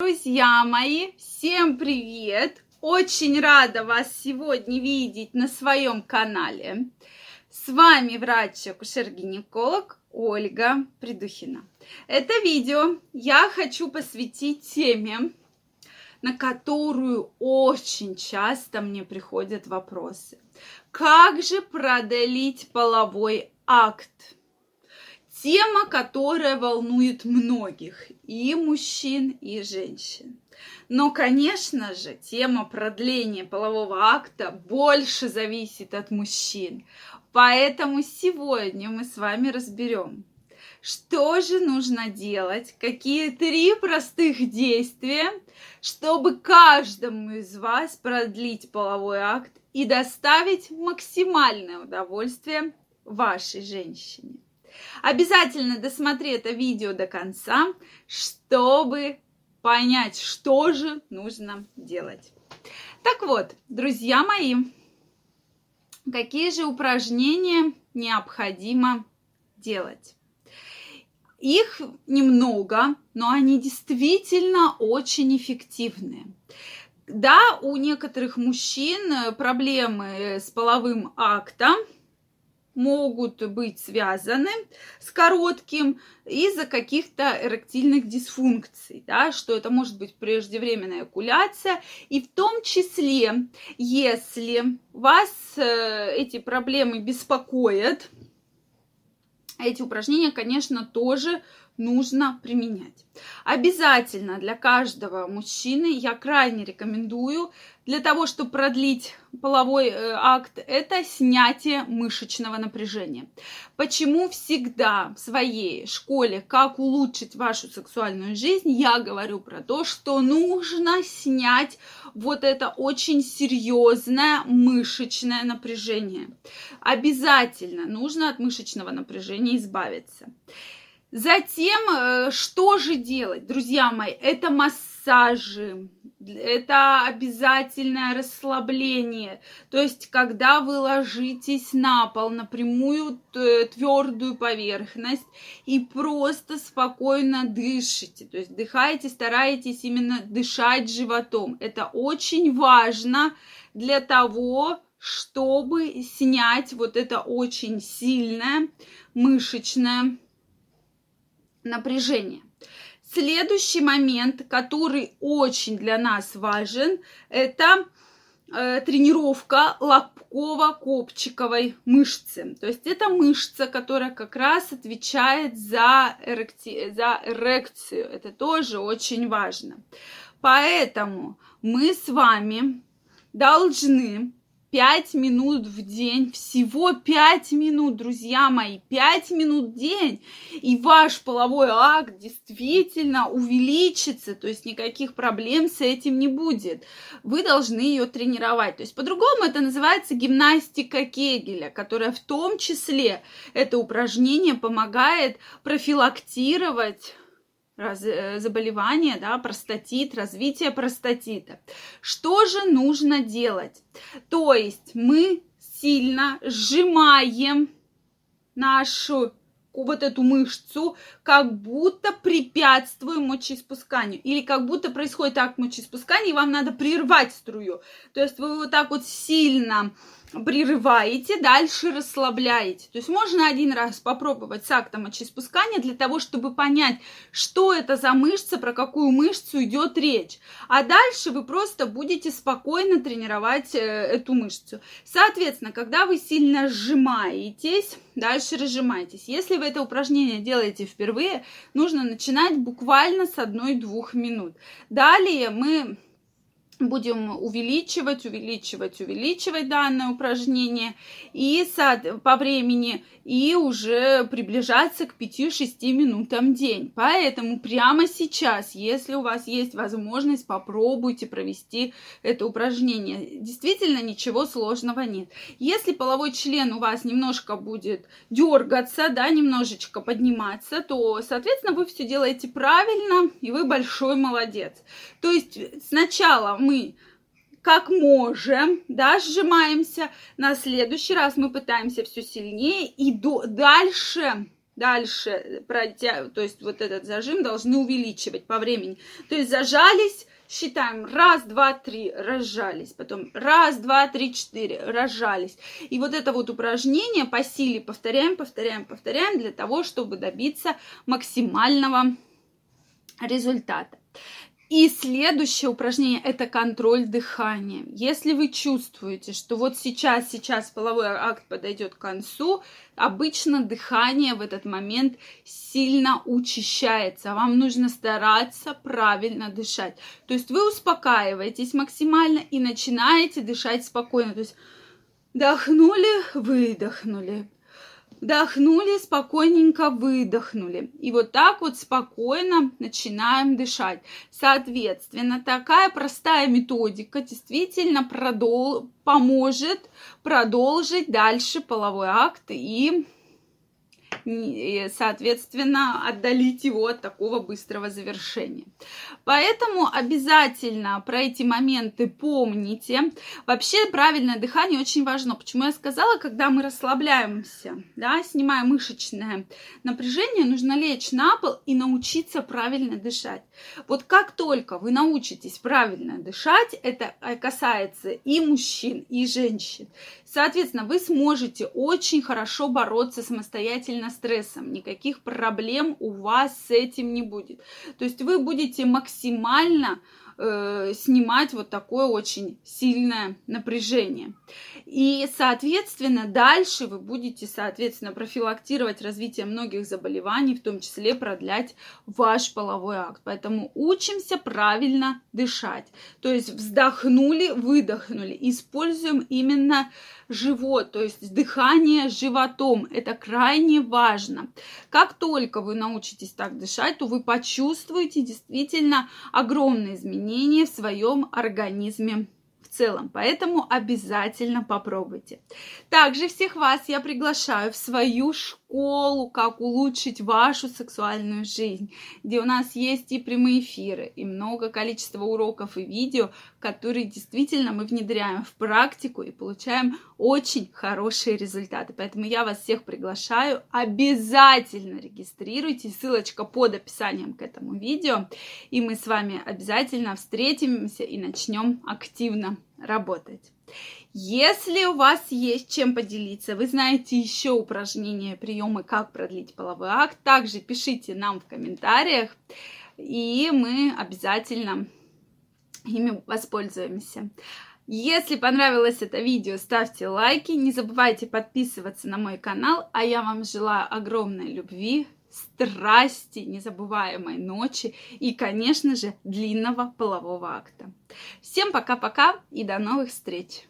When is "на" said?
5.34-5.48, 16.22-16.38, 141.72-142.06, 142.30-142.44, 290.36-290.54, 371.12-371.36, 472.06-472.18